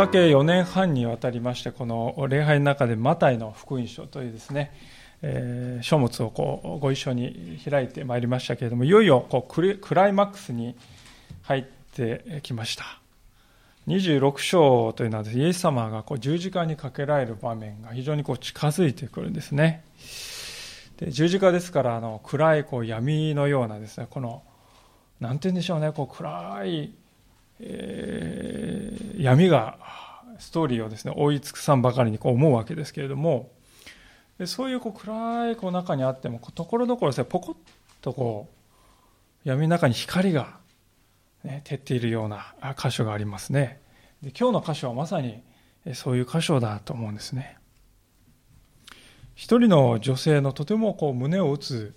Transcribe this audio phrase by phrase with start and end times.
[0.00, 4.72] 仕掛け4年半にわたりましてこの礼拝の中でマタイの福音書というですね、
[5.20, 10.74] えー、書物をこうご一緒に開いてまいりましたけれどもいよいよこうクライマックスに
[11.42, 12.84] 入ってきました。
[13.88, 19.84] 26章というのはイエス様がこう十字架にかけられる場面が非常にこう近づいてくるんですね。
[20.96, 24.42] で十字架ですからあの暗いこう闇のようなですねこの
[25.20, 26.94] 何て言うんでしょうねこう暗い
[27.60, 29.78] えー、闇が
[30.38, 33.50] ストーリーをですね追い尽くさんばかりにこう思うわけですけれども
[34.38, 37.56] でそういうこう暗いこう中にあってもところどころでポコッ
[38.00, 38.48] とこ
[39.44, 40.58] う闇の中に光が、
[41.44, 43.80] ね、照っているような箇所がありますね。
[44.22, 45.42] で今日の箇所はまさに
[45.94, 47.56] そういう箇所だと思うんですね。
[49.34, 51.94] 一人の女性のとてもこう胸を打つ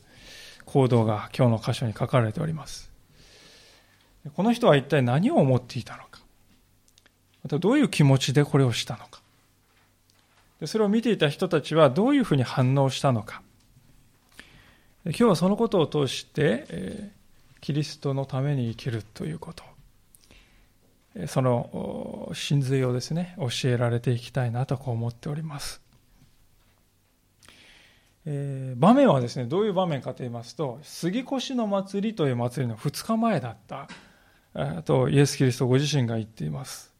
[0.65, 2.92] 行動が今日の箇所に書かれております。
[4.31, 6.21] この人は一体何を思っていたのか。
[7.43, 9.21] またどういう気持ちでこれをしたのか。
[10.65, 13.41] それを見ていた人たちはどういうふうに反応したのか。
[15.05, 17.11] 今日はそのことを通して
[17.59, 19.63] キリストのために生きるということ。
[21.27, 25.81] その真髄をですね教えられていきたいなとこう思っております。
[28.25, 33.89] えー、場面はですねどういう場面かと言いますと杉越の祭りという祭りの2日前だった
[34.85, 36.93] とイエス・キリストご自身が言っています。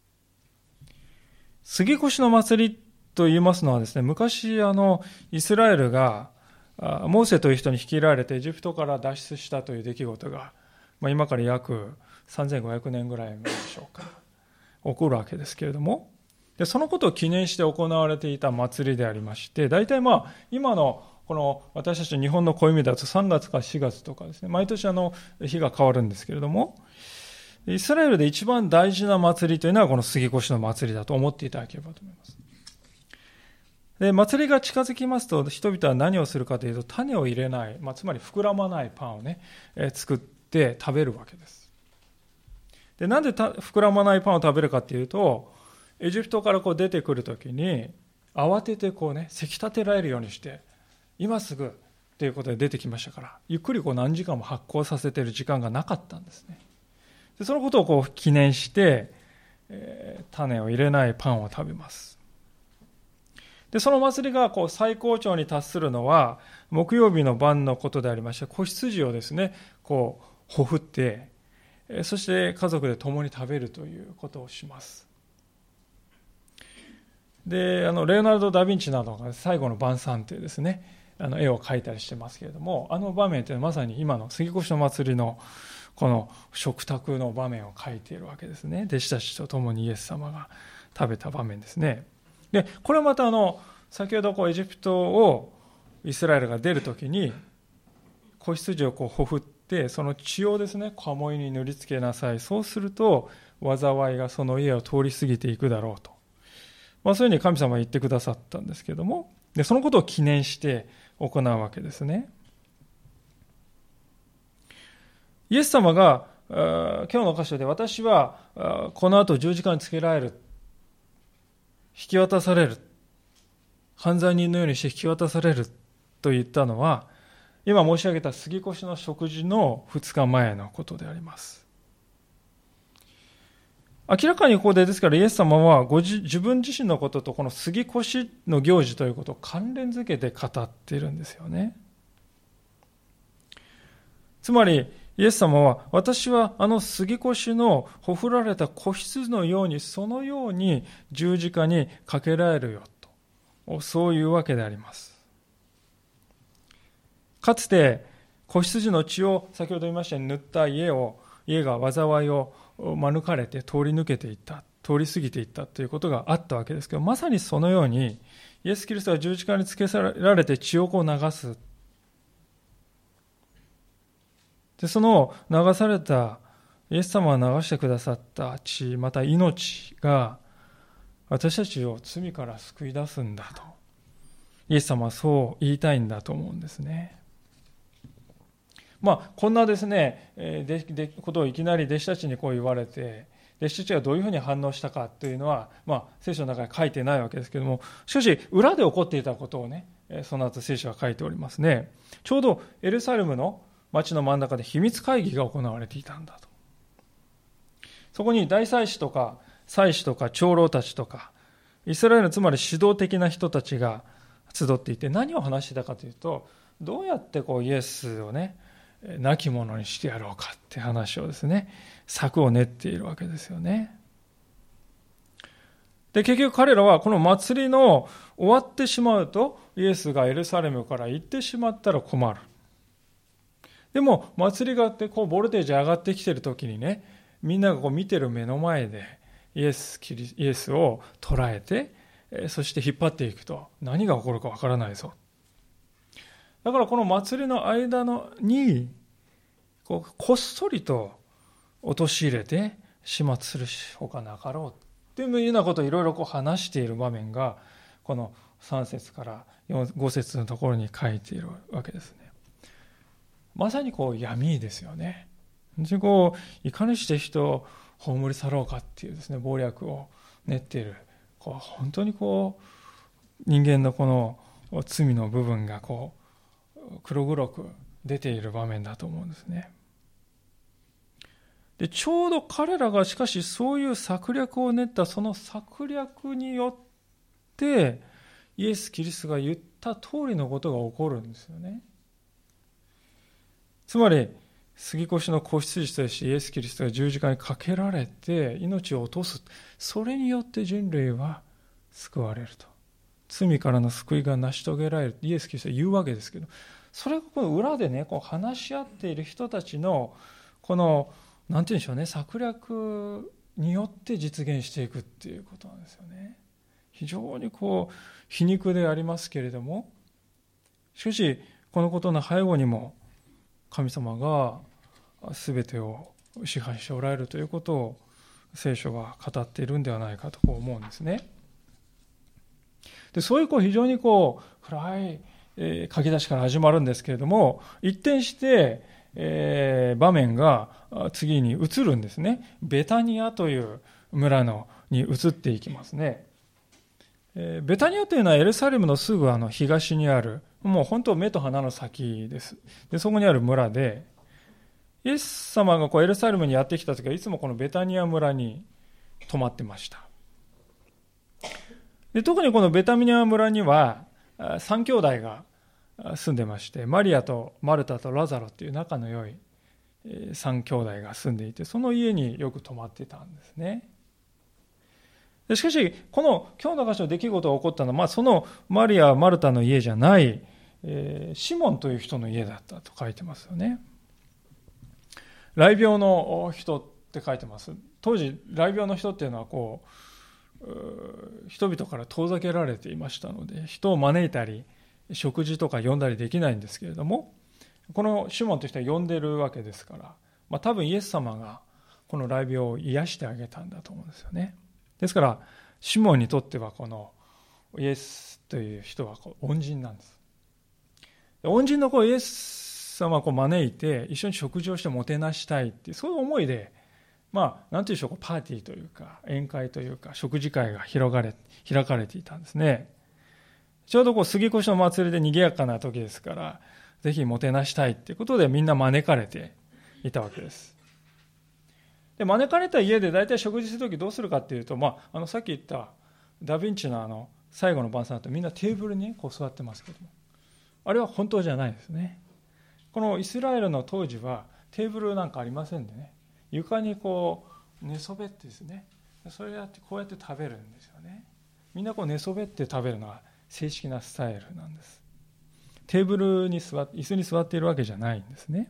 [1.64, 2.80] 杉越の祭り
[3.16, 6.30] と言いますのはですね、昔あのイスラエルが
[6.78, 10.54] モーセという人に率いられてエジプトから脱出したという出来事が、
[11.00, 11.94] まあ、今から約
[12.28, 14.04] 3500年ぐらい前でしょうか
[14.84, 16.12] 起こるわけですけれども
[16.58, 26.76] でそのことを記念して行われていた祭りでありまして大体まあ今のこの私たち日本の暦だと3月か4月とかですね毎年あの日が変わるんですけれども
[27.66, 32.38] イスラエルで一番大事な祭りというのはこの杉越の祭りだと思っていただければと思います。
[34.00, 39.40] で、祭りが近づきますと人々は何をするかというと種を入れない、まあ、つまり膨らまないパンをね、
[39.76, 41.72] えー、作って食べるわけです。
[42.98, 45.54] で、なんで膨らまないパンを食べるかというと、
[46.00, 47.92] エジプトからこう出てくるときに
[48.36, 50.62] 慌ててこうね、せき立てられるようにして、
[51.18, 51.80] 今すぐ
[52.18, 56.60] ということで出てきましたから、ゆっくりこう何時間も発酵させている時間がなかったんですね。
[57.39, 59.11] でそのことをこう記念して、
[59.70, 62.20] えー、種を入れないパンを食べます。
[63.71, 66.38] で、その祭りがこう最高潮に達するのは、
[66.70, 71.30] 木曜日の晩のことでありまして、子羊をですね、こう、ほふって、
[72.04, 75.08] そして家族で共に食べるということをします。
[77.48, 85.39] で、あの、レオナルド・ダ・ヴィンチなどが最後の晩餐というですね、あの絵を描いたりしてますけれども、あの場面というのはまさに今の杉越の祭りの
[85.95, 88.83] この食卓の場面を書いているわけですね。
[88.87, 90.49] 弟子たちと共にイエス様が
[90.98, 92.05] 食べた場面ですね。
[92.52, 95.53] でこれまたあの先ほどこうエジプトを
[96.03, 97.32] イスラエルが出るときに
[98.39, 102.39] 子羊をこうほふってその血をですね鴨居に塗りつけなさい。
[102.39, 103.30] そうすると
[103.61, 106.11] 災いがその家を通り過ぎていくだろうと、
[107.03, 109.32] まあ、そういうふうに神様は言ってくださったんですけども。
[109.55, 110.87] でそのことを記念して
[111.20, 112.30] 行うわけですね。
[115.53, 118.39] イエス様が今日の箇所で私は
[118.95, 120.27] この後十字架につけられる
[121.95, 122.77] 引き渡される
[123.95, 125.67] 犯罪人のようにして引き渡される
[126.23, 127.05] と言ったのは
[127.67, 131.68] 今申し上げた杉越の食事の2日前のことであります。
[134.09, 141.77] 明らかにここでですからイエス様はご自自分自身のこととこの杉越の行事ということを関連づけて語っているんですよね。
[144.41, 152.81] つまりイエス様は、私はあの杉越のほふられた子羊のように、そのように十字架にかけられるよ
[153.68, 155.13] と、そういうわけであります。
[157.42, 158.06] かつて、
[158.48, 168.19] 子羊の血を先ほど言いましたように塗った家を、家が災いを免れて通り抜けていった、通り過ぎていったということがあったわけですけど、まさにそのように、
[168.63, 171.57] イエス・キリストが十字架につけられて血をこう流す。
[174.83, 176.39] でその流された
[176.89, 180.39] イエス様が流してくださった血また命が
[181.30, 183.63] 私たちを罪から救い出すんだと。
[184.68, 187.18] イエス様はそう言いたいんだと思うんですね。
[189.00, 193.27] まあこんなですねででことをいきなり弟子たちにこう言われて
[193.62, 199.88] 弟子たちがどういうふうに反応したかというのは、まあ、聖書の中に書いてないわけですけどもしかし裏で起こっていたことをね
[200.24, 201.89] その後聖書は書いておりますね。
[202.25, 203.62] ちょうどエルサレムの
[203.94, 206.50] 町の真ん中で秘密会議が行われていたんだと。
[208.12, 209.38] そこに大祭司とか、
[209.68, 211.31] 祭司とか長老たちとか、
[211.86, 214.04] イスラエルのつまり指導的な人たちが
[214.54, 216.48] 集っていて何を話してたかというと、
[216.81, 218.57] どうやってこうイエスをね、
[219.19, 221.72] 亡き者にしてやろうかって話をですね、
[222.07, 224.00] 策を練っているわけですよね。
[226.13, 228.07] で、結局彼らはこの祭りの
[228.38, 232.40] 終わってしまうと、イエスがエルサレムから行ってしまったら困る。
[233.94, 237.04] でも、祭りがあって、こう、ボルテージ上がってきてる時にね、
[237.42, 239.04] みんながこう見てる目の前で、
[239.54, 240.00] イエス、
[240.38, 241.94] イエスを捉えて、
[242.48, 245.13] そして引っ張っていくと、何が起こるかわからないぞ。
[246.63, 248.90] だからこの祭りの間のに、
[249.84, 251.12] こうこっそりと
[251.81, 253.66] 陥れて始末する
[253.98, 257.57] ほかなかろうっていうようなことをいろいろ話している場面が、
[258.04, 262.22] この3節から5節のところに書いているわけですね。
[263.55, 265.27] まさにこう闇ですよね。
[265.77, 267.67] でこういかにして人を
[267.97, 270.07] 葬り去ろうかっていうですね謀略を
[270.45, 270.95] 練っている
[271.39, 276.13] こう本当にこう人間のこの罪の部分がこ
[276.75, 277.69] う黒黒く
[278.05, 279.73] 出ている場面だと思うんですね。
[281.77, 286.85] でちょうど彼らがしかしそういう策略を練ったその策略によっ
[287.57, 288.01] て
[288.57, 291.81] イエス・キリストが言った通りのことが起こるんですよね。
[293.88, 294.30] つまり
[294.75, 299.44] 杉越の子羊としてイエス・キリストが十字架にかけられて命を落とす。
[299.77, 301.41] それによって人類は
[301.91, 302.68] 救われると。
[303.30, 305.15] 罪からの救いが成し遂げられる。
[305.21, 306.47] イエス・キリストは言うわけですけど。
[306.91, 310.15] それがこの裏でねこう話し合っている人たちの
[310.62, 311.12] この
[311.50, 316.38] 何て言うんでしょうね策略によって実現していくっていうことなんですよね。
[316.91, 317.95] 非常にこう
[318.27, 319.91] 皮肉でありますけれども。
[320.95, 321.39] しかし
[321.71, 322.94] このことの背後にも
[323.73, 324.59] 神様が
[325.31, 326.11] 全てを
[326.45, 327.97] 支配しておられるということを
[328.53, 331.27] 聖書が語っているんではないかと思うんですね。
[333.13, 335.19] でそういうこう非常にこう暗い、
[335.57, 338.83] え書き出しから始まるんですけれども一転して、
[339.15, 340.69] えー、場面が
[341.11, 342.57] 次に移るんですね。
[342.61, 343.81] ベタニアという
[344.11, 346.25] 村のに移っていきますね。
[347.35, 352.57] え、ベタニアというのはエルサレムのすぐあの東にあるもう本当目と鼻の先です。
[352.89, 354.06] で、そこにある村で、
[355.03, 358.63] イエス様がこうエルサレムにやってきた時はいつもこのベタニア村に
[359.27, 360.07] 泊まってました。
[362.13, 364.06] で特にこのベタニア村には
[364.38, 365.44] 3兄弟が
[366.15, 369.35] 住んでまして、マリアとマルタとラザロっていう仲の良い
[370.06, 373.89] 3兄弟が住んでいて、その家によく泊まってたんですね。
[375.56, 380.42] しかし、この今日の箇所の出来事が起こったのは、まあ、そのマリア、マルタの家じゃない、
[380.84, 383.80] えー、シモンという人の家だったと書いてますよね。
[385.56, 387.74] 雷病の人って書いてます。
[388.01, 394.63] 当時、雷病の人っていうのはこう、人々から遠ざけられていましたので、人を招いたり、
[395.12, 397.34] 食事とか呼んだりできないんですけれども、
[397.94, 400.16] このシモンという人は呼んでるわけですから、
[400.50, 401.62] まあ、多分イエス様が
[402.07, 404.56] この雷病を癒してあげたんだと思うんですよね。
[405.04, 405.40] ですから、
[405.81, 407.12] シモンにとってはこの
[407.78, 410.18] イエスという人はこう恩人なんです。
[411.44, 416.72] 恩人のこうイエス様を招いて一緒に食事をしてもてなしたいっていうそういう思いで
[417.33, 421.36] まあ何て言うんでしょうパーティーというか宴会というか食事会が広がれ
[421.68, 422.88] 開かれていたんですね
[423.88, 426.60] ちょうどこう杉越の祭りで賑やかな時ですから
[427.02, 429.52] ぜひもてなしたいっていうことでみんな招かれて
[430.04, 430.72] いたわけです
[432.17, 435.89] で招かれた家で大体食事する時どうするかっていうと、まあ、あのさっき言った
[436.43, 440.09] ダ・ヴィンチのあの最後の晩餐だとみんなテーブルにこう座ってますけども
[440.85, 442.19] あれは本当じゃないですね。
[442.91, 446.13] このイスラエルの当時はテーブルなんかありませんでね、
[446.51, 447.45] 床にこ
[447.81, 448.85] う寝そべってですね、
[449.29, 451.25] それやってこうやって食べるんですよね。
[451.73, 455.01] みんなこう寝そべって食べるのが正式なスタイルなんです。
[455.87, 458.69] テーブルに座って、椅子に座っているわけじゃないんですね。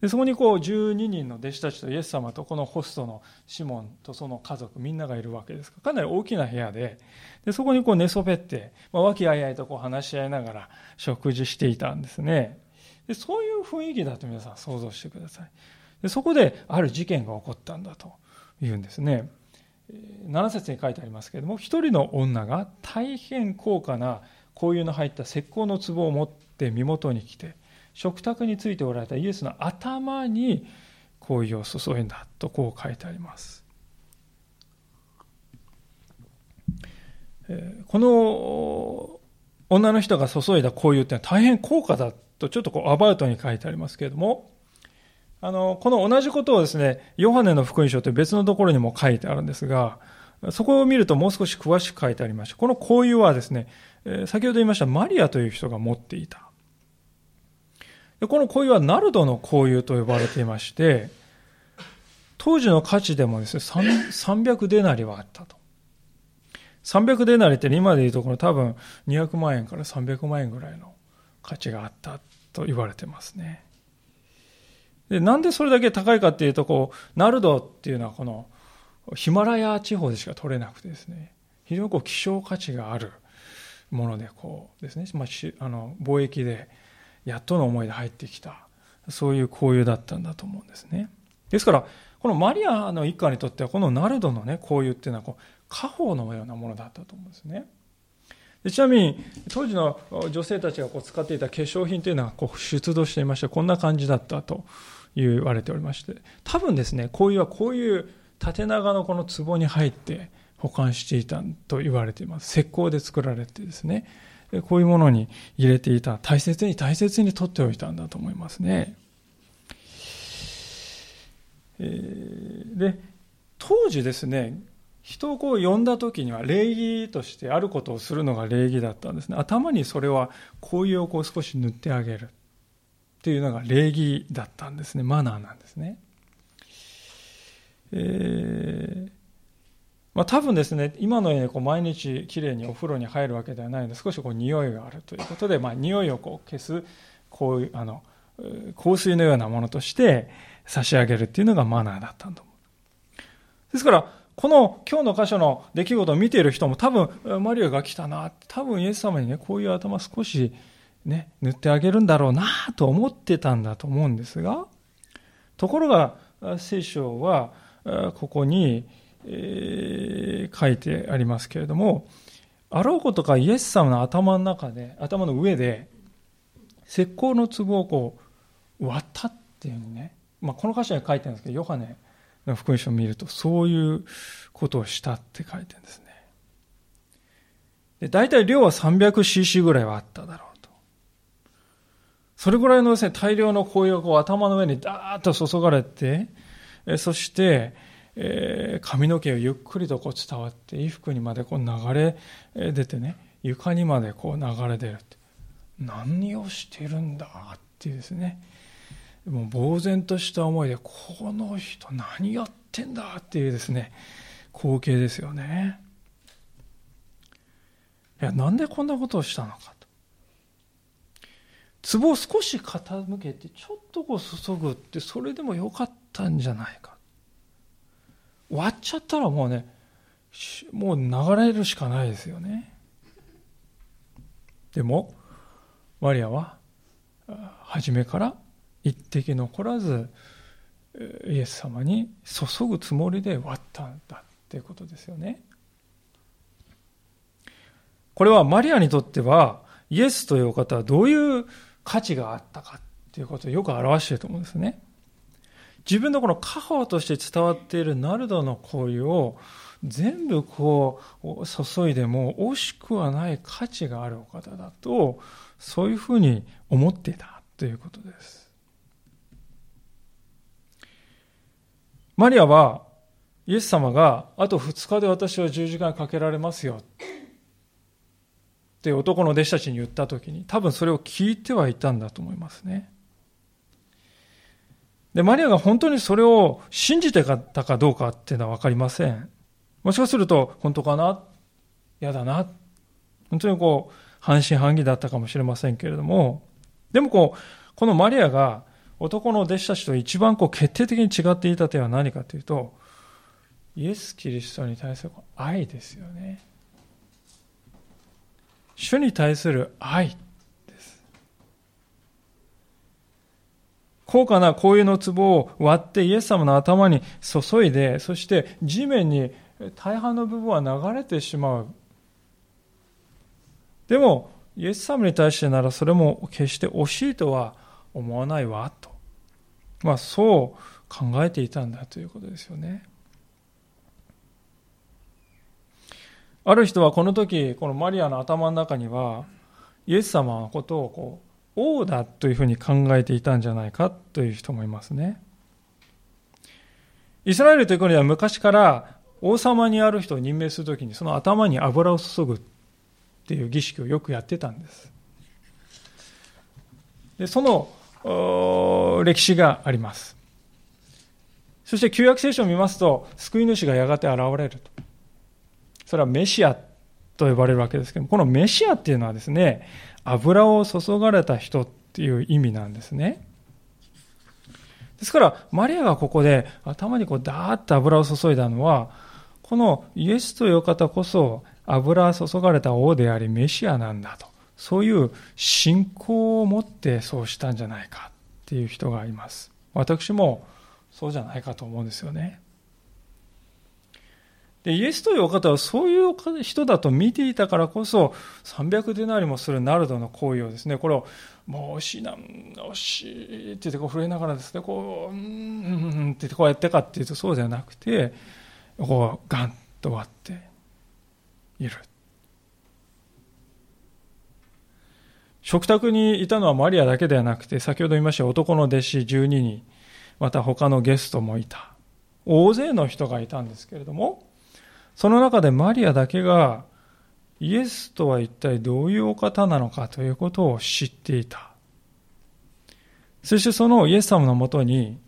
[0.00, 5.70] でそこにこう12人の弟子たちとイエス様とこのホストのシモンとその家族みんながいるわけです。
[5.70, 6.98] からかなり大きな部屋で。
[7.44, 12.58] でそこにこう寝そべって、まあ、和気あいあいとこう話し合いながら食事していたんですね。
[13.06, 15.50] でそういう雰囲気だと皆さん想像してください。
[16.02, 18.12] でそこである事件が起こったんだと
[18.62, 19.30] いうんですね。
[20.28, 24.22] 7節に書いてありますけれども一人の女が大変高価な
[24.58, 27.56] 香油の入った石膏の壺を持って身元に来て
[27.94, 30.66] 食卓についておられたイエスの頭に
[31.20, 33.64] 香油を注いだとこう書いてあります。
[37.88, 39.20] この
[39.68, 44.50] 女の人が注いだ香油ってのは大変高価だとちょっとこうアバウトに書いてありますけれども
[45.42, 49.98] あの、この同じことをですね、ヨハネの福音書という別のところにも書いてあるんですが、
[50.50, 52.56] そこを見るともう少し詳しく書いてありました。
[52.56, 53.66] この交友はですね、
[54.26, 56.49] 先ほど言いましたマリアという人が持っていた。
[58.20, 61.08] でこの交友はナルドの交友と呼ばれていまして、
[62.38, 65.56] 当時の価値でもですね、300デナリはあったと。
[66.84, 68.76] 300デナリって今で言うところ多分
[69.08, 70.94] 200万円から300万円ぐらいの
[71.42, 72.20] 価値があった
[72.52, 73.62] と言われてますね。
[75.08, 78.46] で、なんでそれだけ高いかっていうと、こう、ナルドっていうのはこの
[79.16, 81.32] ヒマラヤ地方でしか取れなくてですね、
[81.64, 83.12] 非常にこう希少価値がある
[83.90, 86.68] もので、こうですね、まあ、あの貿易で
[87.24, 88.66] やっとの思いで入ってきた、
[89.08, 91.10] そういう交友だったんだと思うんですね。
[91.50, 91.84] ですから、
[92.20, 97.64] このマリアの一家にとっては、このナルドのね、交友っていうのはこう、家宝のようなものだったと思うんですね
[98.64, 98.70] で。
[98.70, 100.00] ちなみに、当時の
[100.30, 104.64] 女性たちがこう使っていた化粧品というのはこう出土していまして、こんな感じだったと
[105.14, 108.08] 言われておりまして、多分ですね、こういうはこういう
[108.38, 112.60] 縦長のこの壺に入って保管していたと言われています。
[112.60, 114.06] 石膏で作られてですね、
[114.68, 118.96] こういうものに入れていた、大切に大切に取っておいたんだと思いますね。
[121.78, 122.98] で、
[123.58, 124.60] 当時ですね、
[125.02, 129.36] 人をこう呼んだ時には礼儀としてあることをするのが礼儀だったんですね。
[129.38, 130.30] 頭にそれは
[130.60, 132.28] 香油をこう少し塗ってあげるっ
[133.22, 135.02] ていうのが礼儀だったんですね。
[135.02, 135.98] マナーなんですね。
[137.92, 139.19] えー
[140.14, 146.84] まあ、多分ですね、今のようにこう毎日きれいにお風呂に入るわけではないので、少しこう匂いがあるということで、まあ、匂いをこう消す、
[147.28, 148.02] こういう、あの、
[148.76, 150.30] 香水のようなものとして
[150.66, 153.72] 差し上げるっていうのがマナーだったと思う。
[153.72, 157.10] ですから、この今日の箇所の出来事を見ている人も多分、
[157.42, 160.52] マリアが来たな、多分イエス様にね、こういう頭少し
[161.04, 164.66] ね、塗ってあげるんだろうなと思ってたんだと思うんですが、
[165.56, 166.16] ところが、
[166.58, 167.52] 聖書は、
[168.14, 168.86] ここに、
[169.26, 172.06] えー、書いてありますけれども、
[172.70, 175.88] あろうことかイエス様の頭の中で、頭の上で、
[176.88, 178.18] 石膏の壺をこ
[178.80, 181.96] う割ったっていうにね、まあ、この箇所に書いてあるんですけど、ヨハネ
[182.46, 184.04] の福音書を見ると、そういう
[184.52, 186.04] ことをしたって書いてるんですね。
[188.00, 190.70] で大体量は 300cc ぐらいはあっただろうと。
[192.36, 196.28] それぐらいのですね、大量の紅葉が頭の上にダーッと注がれて、
[196.96, 197.74] そして、
[198.16, 202.16] えー、髪の毛をゆっくりとこう伝わって衣服にまでこう流れ
[202.72, 205.20] 出てね床にまでこう流れ出るって。
[205.80, 208.40] 何をしてるんだっていうですね。
[209.26, 213.92] もう呆然とした思いでこの人何やってんだっていうですね
[214.54, 215.80] 光景ですよね。
[218.20, 219.88] いやなんでこんなことをしたのかと。
[221.98, 226.89] 壺を少し傾けてちょっとこう注ぐってそれでもよかったんじゃないか。
[228.50, 229.66] 割っちゃったらもうね、
[230.72, 232.74] もう流れるしかないですよね。
[234.74, 235.14] でも、
[236.00, 236.58] マリアは、
[237.62, 238.34] 初めから
[238.82, 240.10] 一滴残らず、
[241.26, 245.42] イエス様に注ぐつもりで割ったんだっていうことですよね。
[248.14, 251.46] これはマリアにとっては、イエスというお方はどういう
[251.84, 252.80] 価値があったかっ
[253.12, 254.82] ていうことをよく表していると思うんですね。
[255.88, 259.38] 自分のこの家宝として伝わっているナルドの香油を
[259.84, 265.20] 全部こう注いでも惜しくはない価値があるお方だと
[265.58, 268.50] そういうふうに思っていたということです。
[272.16, 272.82] マリアは
[273.46, 276.84] イエス様があと2日で私は十字架にかけられますよっ
[278.82, 282.92] て男の弟子たちに言った時に多分それを聞いてはいたんだと思いますね。
[285.14, 289.28] で、マリアが本当にそれを信じてたかどうかっていうのは分かりません。
[289.82, 291.22] もしかすると、本当かな？
[292.00, 292.46] 嫌だな？
[293.30, 296.46] 本当にこう、半信半疑だったかもしれませんけれども、
[296.92, 297.38] でもこう、
[297.74, 298.64] このマリアが
[298.98, 302.74] 男の弟子たちと一番こう決定的に違っていた点は何かというと、
[303.74, 306.40] イエス・キリストに対する愛ですよね。
[308.76, 310.16] 主に対する愛。
[314.10, 319.30] 高価な香油の壺を割ってイエス様の頭に注いで、そして地面に
[319.76, 321.68] 大半の部分は流れてしまう。
[323.86, 327.54] でも、イエス様に対してならそれも決して惜しいとは
[327.94, 328.90] 思わないわ、と。
[329.84, 332.82] まあ、そう考えていたんだということですよね。
[336.44, 339.24] ある人はこの時、このマリアの頭の中には、
[339.86, 345.20] イエス様のことをこう王だというふうに考えていたんじゃないかという人もいますね。
[347.24, 352.40] イスラエルという国では昔から王様にある人を任命するときにその頭に油を注ぐっ
[353.26, 354.90] ていう儀式をよくやってたんです。
[357.18, 357.68] でその
[359.04, 360.16] 歴史があります。
[361.64, 364.70] そして旧約聖書を見ますと、救い主がやがて現れると。
[365.86, 366.56] それはメシア
[367.20, 369.68] と呼ばれるわけですけども、このメシアっていうのはですね、
[370.04, 373.26] 油を注がれた人っていう意味なんですね。
[374.98, 378.88] ですから、マリアがここで頭にこうダーッと油を注いだのは、
[379.42, 384.26] このイエスという方こそ油注がれた王でありメシアなんだと。
[384.56, 389.52] そういう信仰を持ってそうしたんじゃないかっていう人がいます。
[389.74, 390.46] 私も
[390.90, 392.40] そうじゃないかと思うんですよね。
[394.62, 398.14] で、イエスというお方はそういう人だと見ていたからこそ、
[398.44, 401.06] 300デナリもするナルドの行為をですね、これを、
[401.46, 408.12] もう惜しいな、惜しいって言ってこう震えながらですね、こう、うん、うんって言ってこうやってかっていうとそうじゃなくて、
[408.78, 410.42] こう、ガンと割って
[411.58, 411.76] いる。
[415.42, 419.62] 食卓にいたのはマリアだけではなくて、先ほど言いました男の弟子12人、
[420.18, 421.72] また他のゲストもいた。
[422.26, 424.29] 大勢の人がいたんですけれども、
[425.00, 426.66] その中でマリアだけが
[427.38, 431.52] イエスとは一体どういうお方なのかということを知っていた。
[433.22, 435.00] そしてそのイエス様のもとに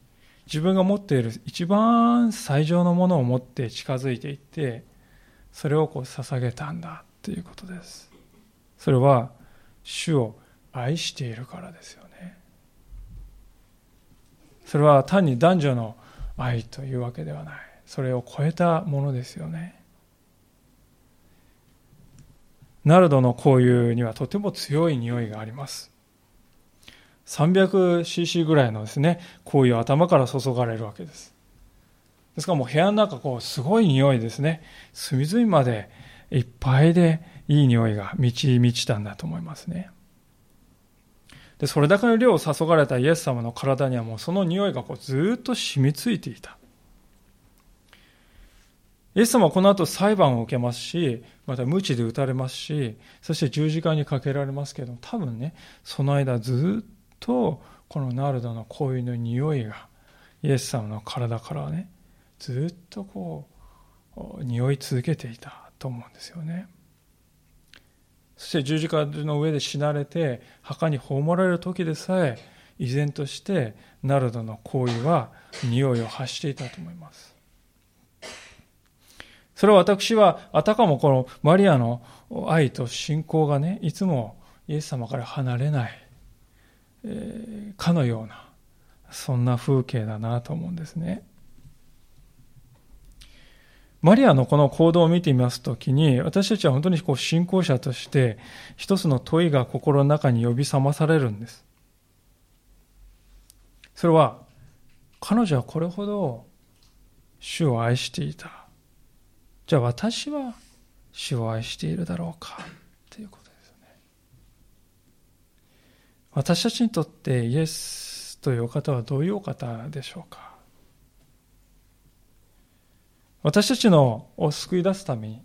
[0.47, 4.83] 自分が持っている一番最上のものを持って近づいていって、
[5.53, 8.11] それをこう捧げたんだということです。
[8.79, 9.31] それは
[9.83, 10.37] 主を
[10.73, 12.39] 愛しているからですよね。
[14.65, 15.97] それは単に男女の
[16.39, 17.55] 愛というわけではない。
[17.85, 19.82] それを超えたものですよね。
[22.85, 25.93] ナルドの香油にはとても強い匂いがあります。
[27.27, 31.35] 300cc ぐらいのですね、香油を頭から注がれるわけです。
[32.35, 34.63] ですからもう部屋の中、こう、すごい匂いですね。
[34.93, 35.91] 隅々まで
[36.31, 39.91] いっぱいでいい匂いが満ち満ちたんだと思いますね。
[41.59, 46.59] で、それだけの量を注がれたイエス様の体にはもうその匂いがこうずっと染みついていた。
[49.15, 59.87] イエス様はこの後裁判を受けますし、また無知で打たれますし、そして十字架にかけられますけど、多分ね、その間ずっとこのナルドの香油の匂いが、
[60.43, 61.91] イエス様の体からね、
[62.39, 63.47] ずっとこ
[64.17, 66.69] う、匂い続けていたと思うんですよね。
[68.37, 72.39] そして十字架の上で死なれて、墓に葬られる時でさえ、
[72.79, 75.31] 依然としてナルドの香油は
[75.65, 77.32] 匂いを発していたと思います。
[79.63, 82.03] それは私は、あたかもこのマリアの
[82.49, 86.09] 愛と信仰がね、いつもイエス様から離れない、
[87.05, 88.51] えー、かのような、
[89.13, 91.25] そんな風景だなと思うんですね。
[94.01, 98.39] マリアのこの行動を見てみますときに、私たちは本当にこう信仰者として、
[98.77, 101.65] 一つの問いが心の中に呼び覚まされるんです。
[103.95, 104.41] それは、
[105.21, 106.47] 彼女はこれほど
[107.39, 108.62] 主を愛していた。
[109.67, 110.55] じゃあ私は
[111.13, 112.59] 主を愛しているだろうか
[113.11, 113.89] ということですね。
[116.33, 120.53] 私たちにとってイエスというお方はどういうお方でしょうか
[123.43, 125.43] 私たちのを救い出すために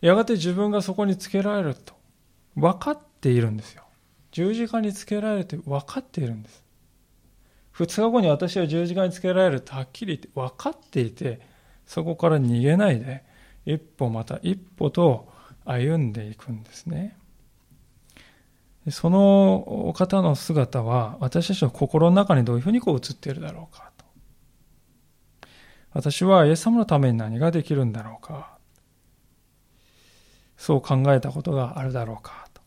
[0.00, 1.94] やがて自分がそこにつけられると
[2.56, 3.84] 分かっているんですよ。
[4.32, 6.64] 十字架につけられると分かっているんです。
[7.70, 11.40] 二日後に私は十字架につけられるとはっきり言って分かっていて
[11.86, 13.24] そこから逃げないで、
[13.66, 15.28] 一歩また一歩と
[15.64, 17.16] 歩んでいくんですね。
[18.90, 24.04] その方の姿は私たちの心の中にどういうふうにこう映っているだろうかと。
[25.92, 28.58] 私はイエス様のために何ができるんだろうか。
[30.56, 32.62] そう考えたことがあるだろうかと。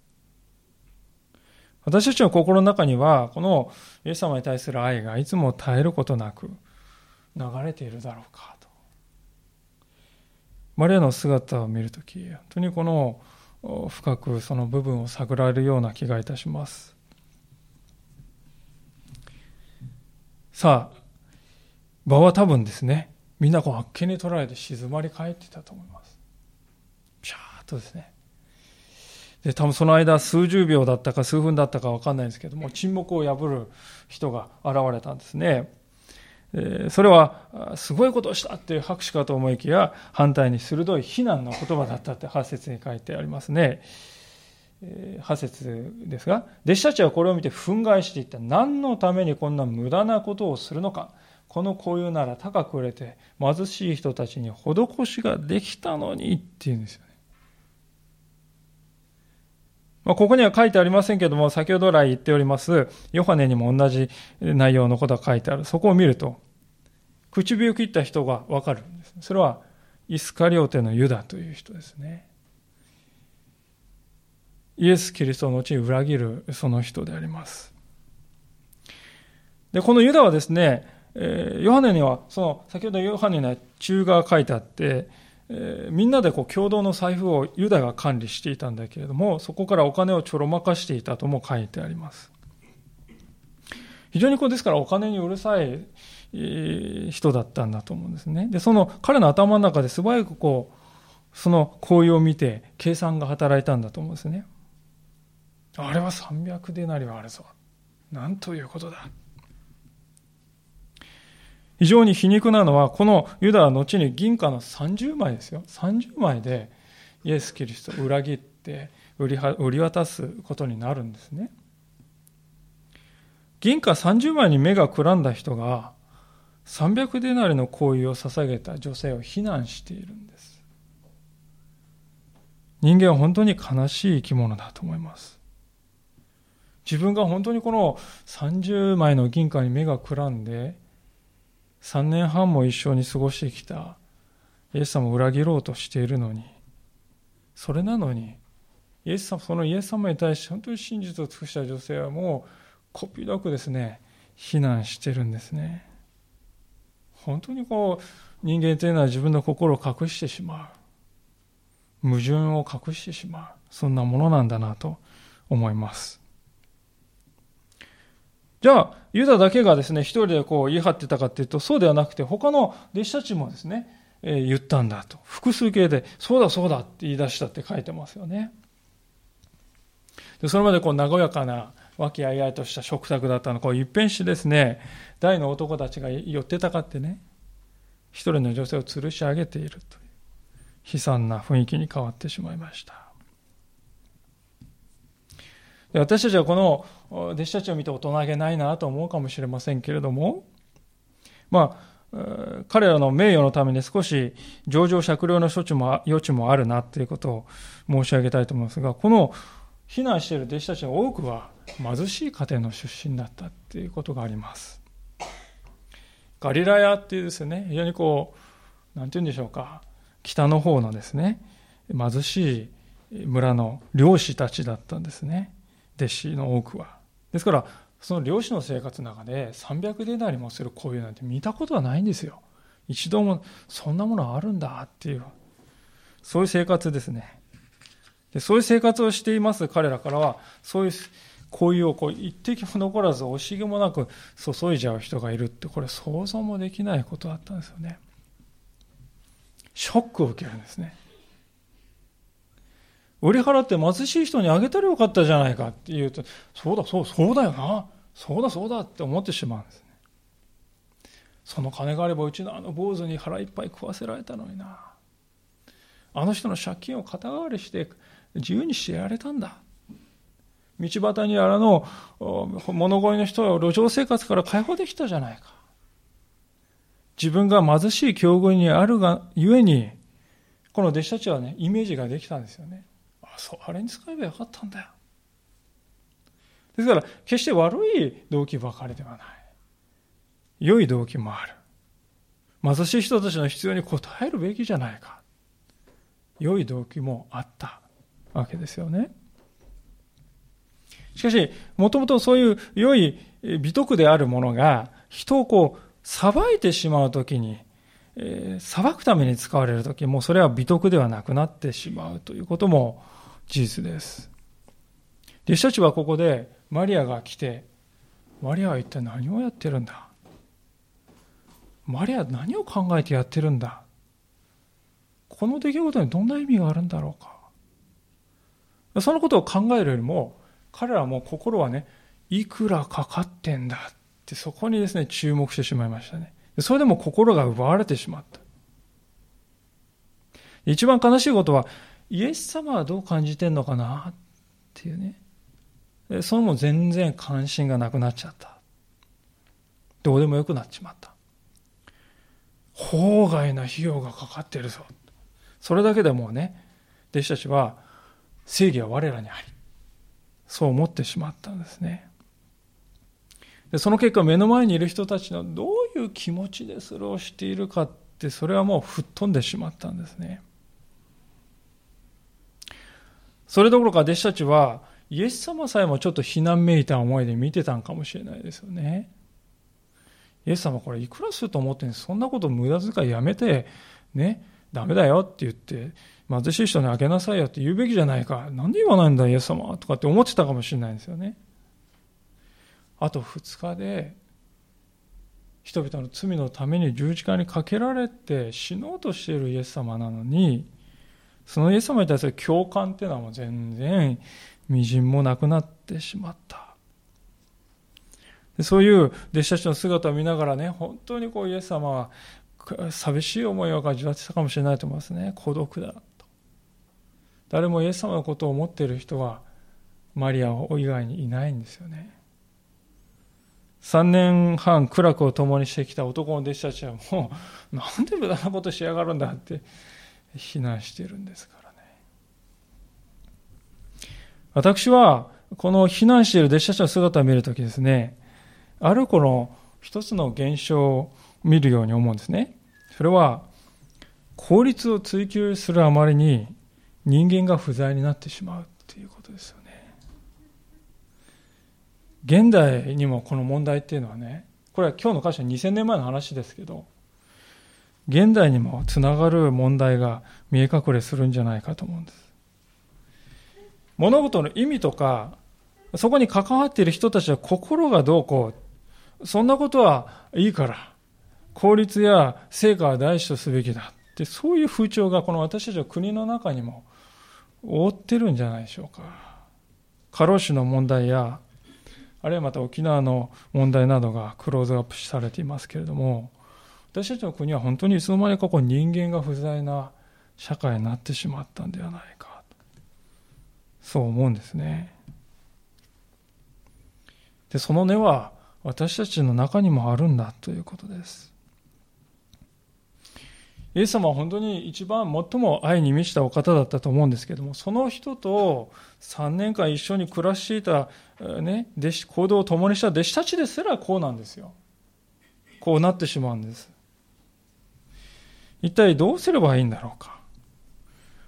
[1.84, 3.71] 私たちの心の中にはこの
[4.06, 6.49] イエス様に対する愛がいつも絶えることなく
[7.36, 8.55] 流れているだろうか。
[10.76, 13.22] マリアの姿を見るとき、本当にこの
[13.90, 16.96] 深くその部分を探られるような気がいたします。
[20.52, 20.98] さあ、
[22.06, 26.20] 場は多分ですね、みんなこうあっけに取られて静まり返ってたと思います。
[27.22, 28.14] ピャーっとですね。
[29.44, 33.68] で、多分その間数十秒だったか数分だったか分かんないんですけども、沈黙を破る
[34.08, 35.70] 人が現れたんですね。
[36.89, 43.82] それはすごいことをしたっていう拍手かと思いきや反対に鋭い非難の言葉だったって8節に書いてありますね。
[45.22, 51.13] 8節ですが弟子たちはこれを見て憤慨していった何のためにこんな無駄なことをするのか
[51.48, 57.15] この紅葉なら高く売れて貧しい人たちに施しができたのにっていうんですよね。
[60.04, 65.65] まあ、ここには書いてありませんけども、先ほど来言っております、ヨハネにも同じ内容のことが書いてある。
[65.65, 66.39] そこを見ると、
[67.43, 69.13] 唇を切った人がわかるんです。
[69.19, 69.62] それは、
[70.08, 72.28] イスカリオテのユダという人ですね。
[74.78, 77.74] イエス・キリストの後に裏切るその人であります。
[79.71, 85.10] で、このユダはですね、ヨハネには、その、先ほどヨハネには中が書いてあって、
[85.50, 92.32] え、みんなでこう共同の財布をユダが管理していたんだけれども、そこからお金をちょろまかしていたとも書いてあります。
[94.12, 95.86] 非常にこうですからお金にうるさい
[97.12, 98.48] 人だったんだと思うんですね。
[98.50, 104.45] で、その彼の頭の中で素早くこう、その行為を見て計算が働いたんだと思うんですね。
[105.78, 107.45] あれは300デナリはあるぞ。
[108.12, 109.10] なんということだ。
[111.78, 115.63] 非常に皮肉なのは、このユダは後に銀貨の30枚ですよ。
[115.67, 116.71] 30枚で
[117.26, 121.52] イエス・キリストを裏切って売り売り渡すことになるんですね。
[123.60, 125.94] 銀貨30枚に目がくらんだ人が
[126.65, 130.63] 300デナリの行為を捧げた女性を非難しているんです。
[132.82, 135.39] 人間は本当に悲しい生き物だと思います。
[136.89, 140.78] 自分が本当にこの30枚の銀貨に目がくらんで、
[141.82, 143.97] 3年半も一緒に過ごしてきた
[144.73, 146.45] イエス様を裏切ろうとしているのに、
[147.56, 148.36] それなのに、
[149.06, 152.49] イエス様、そのイエス様に対して本当に真実を尽くした女性はもう、
[152.91, 154.01] こっぴどくですね、
[154.36, 155.94] 非難してるんですね。
[157.26, 160.72] 本当にこう、人間というのは自分の心を隠してしま
[162.04, 162.08] う。
[162.08, 163.46] 矛盾を隠してしまう。
[163.72, 164.98] そんなものなんだなと
[165.50, 166.22] 思います。
[168.62, 173.88] じゃあ、ユダだけがですね、一人でこう言い張ってたかっていうと、そうではなくて、他の弟子たちもですね、
[174.22, 175.18] えー、言ったんだと。
[175.24, 178.52] 複数形で、そうだそうだって言い出したって書いてますよね。
[180.42, 183.60] でそれまでこう和やかな、和気あいあいとした食卓だったの。
[183.60, 184.79] こう一変してですね、
[185.19, 187.21] 大の男たちが寄ってたかってね、
[188.12, 189.81] 一人の女性を吊るし上げているという、
[190.93, 193.05] 悲惨な雰囲気に変わってしまいました。
[195.93, 200.43] 私たちはこの弟子たちを見て大人げないなと思うかもしれませんけれども、
[201.49, 201.79] ま
[202.12, 204.34] あ、彼らの名誉のために少し
[204.67, 207.45] 上場酌量の処置も余地もあるなということを
[207.89, 209.34] 申し上げたいと思いますが、この
[209.88, 214.82] 避難している弟子たちの多くは貧しい家庭の出身だったということがあります。
[216.39, 218.36] ガリラヤっていうですね、非常にこ
[218.95, 219.82] う、なんて言うんでしょうか、
[220.23, 221.41] 北の方のですね、
[221.95, 222.69] 貧し
[223.12, 225.54] い村の漁師たちだったんですね。
[225.97, 226.97] 弟子の多くは。
[227.32, 227.65] ですから、
[228.01, 232.41] その漁師の生活の中で300デナリもする行為なんて見たことはないんですよ。
[232.88, 235.23] 一度もそんなものあるんだっていう、
[236.21, 237.39] そういう生活ですね。
[238.34, 240.91] でそういう生活をしています彼らからは、そういう
[241.51, 247.99] 行為をこう一滴も残らず惜しげもなく注いじゃう人がいるって、これ想像もできないことだったんですよね。
[249.73, 250.95] ショックを受けるんですね。
[253.21, 257.86] 売り払って貧しい人にあげたらよかったじゃないかって言うと、そうだ、そう、そうだよな。
[258.13, 259.86] そうだ、そうだって思ってしまうんですね。
[261.43, 264.79] その金があればうちのあの坊主に腹いっぱい食わせられたのにな。
[266.13, 267.89] あの人の借金を肩代わりして
[268.36, 269.58] 自由にしてやれたんだ。
[270.80, 271.88] 道端にあらの
[272.20, 275.56] 物乞いの人は路上生活から解放できたじゃないか。
[277.22, 279.92] 自分が貧しい境遇にあるがゆえに、
[280.74, 282.86] この弟子たちはね、イメージができたんですよね。
[283.22, 284.88] あそう、あれに使えばよかったんだよ。
[286.76, 289.20] ですから、決して悪い動機ばかりではない。
[290.60, 291.54] 良い動機もある。
[292.62, 293.86] 貧しい人たちの必要に応
[294.22, 295.22] えるべきじゃないか。
[296.40, 297.80] 良い動機もあった
[298.34, 299.16] わけですよね。
[301.15, 303.17] しかし、もともとそういう良い
[303.62, 307.58] 美徳であるものが、人をこう、裁いてしまうときに、
[308.17, 313.04] えー、裁くために使われるとき、もうそれは美徳ではなくなってしまうということも
[313.47, 314.30] 事実です。
[315.45, 317.65] 弟子たちはここでマリアが来て、
[318.41, 320.08] マリアは一体何をやってるんだ？
[321.86, 323.82] マリアは何を考えてやってるんだ？
[325.30, 327.23] この出来事にどんな意味があるんだろう
[328.95, 329.01] か？
[329.01, 330.39] そのことを考えるよりも、
[330.78, 331.88] 彼らも心はね、
[332.30, 336.34] いくらかかってんだってそこにですね、注目してしまいましたね。
[336.60, 338.42] それでも心が奪われてしまった。
[340.66, 341.66] 一番悲しいことは、
[342.10, 344.14] イエス様はどう感じてんのかなっ
[344.74, 345.22] ていうね。
[346.22, 348.60] それも全然関心がなくなっちゃった。
[350.04, 351.14] どうでもよくなっちまった。
[352.74, 354.86] 法外な費用がかかってるぞ。
[355.62, 356.62] それだけでもうね、
[357.12, 357.78] 弟子たちは
[358.46, 359.55] 正義は我らにあり、
[360.56, 362.08] そう思ってしまったんですね。
[363.74, 370.39] でその結果、目の前にいる人たちのどういう気持ちでそれをしているかって、それはもう吹っ飛んでしまったんですね。
[373.48, 379.12] それどころか弟子たちは、イエス様さえもちょっと非難めいた思いで見てたんかもしれないですよね。
[380.46, 383.68] イエス様これいくらすると思ってんそんなこと無駄遣いやめて、
[384.13, 384.41] ね、
[384.72, 385.91] ダメだよって言って、
[386.30, 388.50] 貧しい人にあげなさいよって言うべきじゃないか。
[388.52, 391.38] なんで言わないんだ、イエス様とかって思ってたかもしれないんですよね。
[393.00, 394.16] あと2日で、
[395.64, 400.68] 人々の罪のために十字架にかけられて死のうとしているイエス様なのに、
[401.46, 404.20] そのイエス様に対する共感っていうのはもう全然
[404.70, 406.76] 微塵もなくなってしまった。
[408.62, 412.10] そういう弟子たちの姿を見ながらね、本当にこうイエス様は
[412.90, 415.34] 寂しい思いを味わってたかもしれないと思いますね。
[415.36, 415.94] 孤独だ。
[417.49, 419.41] 誰もイエス様のことを思っている人は
[420.15, 422.10] マリア以外にいないんですよね。
[423.81, 427.31] 3年半苦楽を共にしてきた男の弟子たちはも
[427.71, 429.62] う なんで無駄なことしやがるんだって
[430.36, 431.77] 非難しているんですからね。
[434.53, 435.27] 私は
[435.58, 438.17] この避難している弟子たちの姿を見るときですね、
[438.79, 441.12] あるこの一つの現象を
[441.43, 442.58] 見るように思うんですね。
[442.97, 443.43] それは
[444.36, 446.47] 効率を追求するあまりに
[447.06, 449.65] 人間が不在になってしまうということですよね。
[452.26, 456.86] 現代にもこの問題っていうのはね、これは今日の会社2000年前の話ですけど、
[458.08, 462.26] 現代にもつながる問題が見え隠れするんじゃないかと思うんです。
[463.98, 465.38] 物事の意味とか、
[465.96, 468.54] そこに関わっている人たちは心がどうこ
[469.22, 470.94] う、そんなことはいいから、
[471.54, 476.84] 効率や成果は大事とすべきだって、そういう風潮がこの私たちの国の中にも
[477.67, 479.04] 覆ってるんじゃないでしょうか。
[480.12, 481.39] 過労死の問題や、
[482.21, 486.32] あるいはまた沖縄の問題などがクローズアップされていますけれども、
[486.91, 489.91] 私たちの国は本当にいつの間にかこう人間が不在な
[490.38, 492.41] 社会になってしまったんではないか。
[493.82, 494.93] そう思うんですね。
[497.49, 498.32] でその根は
[498.63, 501.35] 私たちの中にもあるんだということです。
[503.76, 510.88] イエス様は本当に一番最も愛に満ちたお方だったと思うんですけども、その人と3年間一緒に暮らしていた、
[511.42, 514.54] ね、弟子、行動を共にした弟子たちですらこうなんですよ。
[515.60, 516.70] こうなってしまうんです。
[518.62, 520.20] 一体どうすればいいんだろうか。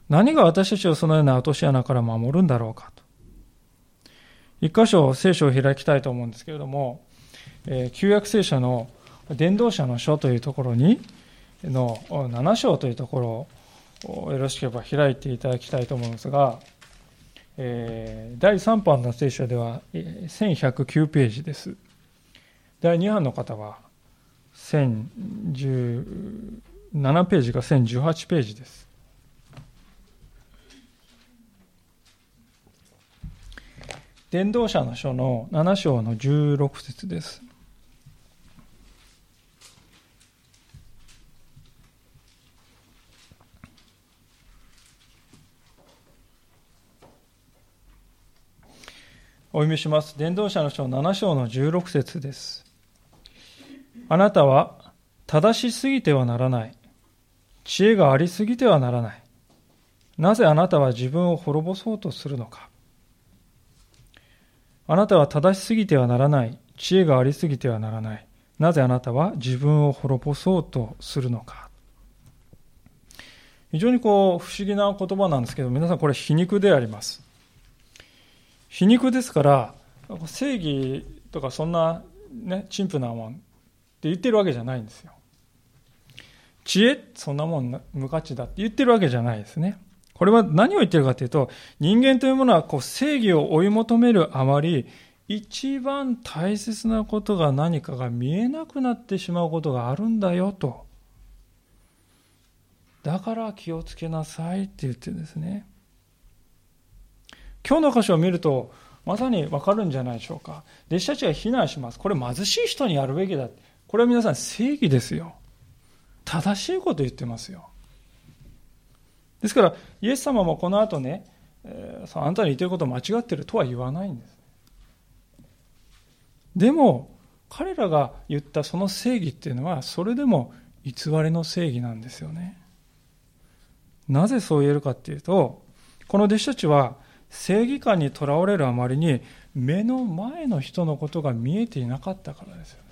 [0.08, 3.04] 何が私たちをそのような落とし穴から守るんだろうかと。
[4.62, 7.04] 一箇所聖書を開きたいと思うんですけれども、
[7.66, 8.90] えー、旧約聖書の
[9.32, 11.02] 伝道者の書というところに、
[11.64, 13.48] の7章というとこ
[14.06, 16.60] ろをよろしければ開いていただきたいと思うんですが、
[17.58, 21.76] えー、第3版の聖書では1109ページです。
[22.82, 23.80] 第2版の方は
[24.56, 28.88] 1017ページが1018ページです。
[34.30, 37.47] 伝道者の書の7章の16節です。
[49.58, 50.16] お読みします。
[50.20, 52.64] 伝道者の書7章の16節です。
[54.08, 54.94] あなたは
[55.26, 56.78] 正しすぎてはならない。
[57.64, 59.24] 知恵がありすぎてはならない。
[60.20, 62.70] なぜあなたは自分を滅ぼそうとするのか。
[64.86, 66.60] あなたは正しすぎてはならない。
[66.78, 68.28] 知恵がありすぎてはならない。
[68.60, 71.70] なぜあなたは自分を滅ぼそうとするのか。
[73.72, 77.27] 非常にこう不思議な言葉なんですけど、皆さんこれ皮肉であります。
[78.68, 79.76] 皮肉ですから、
[80.26, 83.42] 正義とかそんなね、陳腐なもんって
[84.04, 85.12] 言ってるわけじゃないんですよ。
[86.66, 89.80] 知恵そんなもん無価値だって言ってるわけじゃないですね。
[90.14, 91.50] これは何を言ってるかというと、
[91.80, 94.86] 人間というものはこう正義を追い求めるあまり、
[95.28, 100.86] 一番大切なことが何かが見えなくなってしまうことがあるんだよと。
[103.04, 105.66] だから気をつけなさいって言ってるんですね。
[107.68, 108.72] 今日の箇所を見ると、
[109.06, 110.64] まさにわかるんじゃないでしょうか。
[110.88, 112.00] 弟子たちが非難します。
[112.00, 113.50] これ貧しい人にやるべきだ。
[113.88, 115.36] これは皆さん正義ですよ。
[116.24, 117.70] 正しいこと言ってますよ。
[119.42, 121.26] ですから、イエス様もこの後ね、
[121.64, 124.38] えー、あなたに言ってること間違ってるとは言わないんです。
[126.56, 127.18] でも、
[127.50, 130.54] 彼らが言ったその正義っていうのは、それでも
[130.84, 132.58] 偽りの正義なんですよね。
[134.08, 135.64] なぜそう言えるかっていうと、
[136.08, 136.98] この弟子たちは
[137.30, 139.22] 正義感にとらわれるあまりに
[139.54, 142.88] 目の前の人のことが見えていなかったからですよね。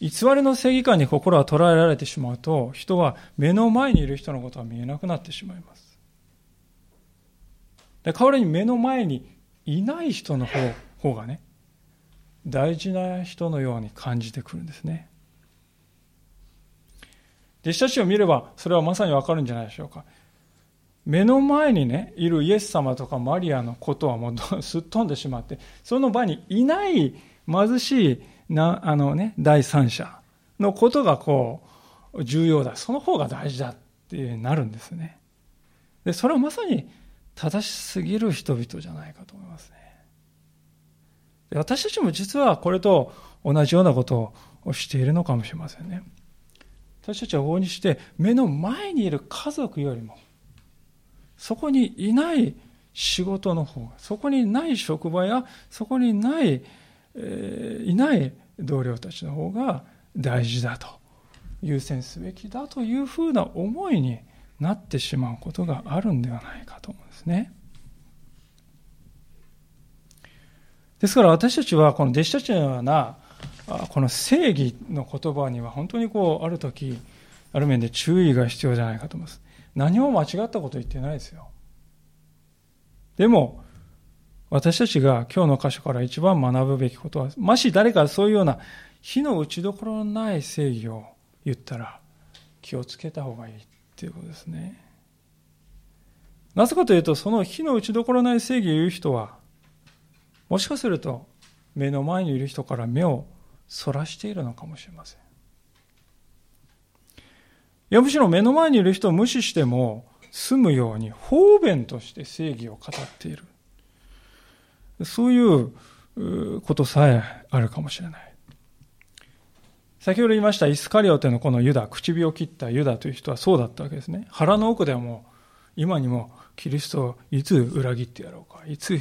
[0.00, 5.98] 偽りの正義感に心が捉えられてしまうと、人は目の前にいる人のことが見えなくなってしまいます。
[8.04, 10.58] で代わりに目の前にいない人の方
[10.98, 11.40] 方がね、
[12.46, 15.08] 大事な人のように感じてくるんですね。
[17.62, 20.04] 弟子たちを見ればそれはまさにわかるんじゃないでしょうか。
[21.08, 27.14] 目の前にね、いるイエス様とかマリアのことはもうすっ飛んでしまって、その場にいない
[27.50, 30.20] 貧しいな、あのね、第三者
[30.60, 31.62] のことがこ
[32.12, 32.76] う、重要だ。
[32.76, 33.76] その方が大事だっ
[34.10, 35.16] てなるんですね。
[36.04, 36.90] で、それはまさに
[37.34, 39.78] 正しすぎる人々じゃないかと思いますね。
[41.54, 43.14] 私たちも実はこれと
[43.46, 46.02] 同じようなことをしているのかもしれませんね。
[47.00, 50.18] 私たちは往々にして目の前にいる家族よりも
[51.38, 52.54] そこにいない
[52.92, 56.62] 仕事の方がそこにない職場やそこにない、
[57.14, 59.84] えー、いない同僚たちの方が
[60.16, 60.88] 大事だと
[61.62, 64.18] 優先すべきだというふうな思いに
[64.60, 67.52] なってしまうことがあるんではないかと思うんですね。
[70.98, 73.16] ですから私たちはこの弟子たちのような
[73.90, 76.98] この正義の言葉には本当にこうある時
[77.52, 79.40] ある面で注意が必要じゃないかと思います
[79.78, 81.46] 何も間違ったこと言ってないですよ
[83.16, 83.62] でも
[84.50, 88.58] 私たちが今日の箇所から一番学ぶべきことはもし誰かそういうような
[89.00, 91.04] 火の打ちどころのない正義を
[91.44, 92.00] 言ったら
[92.60, 93.58] 気をつけた方がいいっ
[93.94, 94.84] ていうことですね
[96.56, 99.36] なぜかというとその火の打ちどころない正義を言う人は
[100.48, 101.28] もしかすると
[101.76, 103.26] 目の前にいる人から目を
[103.68, 105.27] そらしているのかもしれません。
[107.90, 113.44] いやむしろ目の前にいる人を無視しても済むように方便として正義を語っている。
[115.04, 118.34] そういうことさえあるかもしれない。
[120.00, 124.26] 先ほど言いましたイスカリオテのこのユダ、唇を切ったユダという人はそうだったわけですね。
[124.30, 125.32] 腹の奥ではもう
[125.76, 128.98] 今にもキリストをいつ裏切ってやろうか、いつ、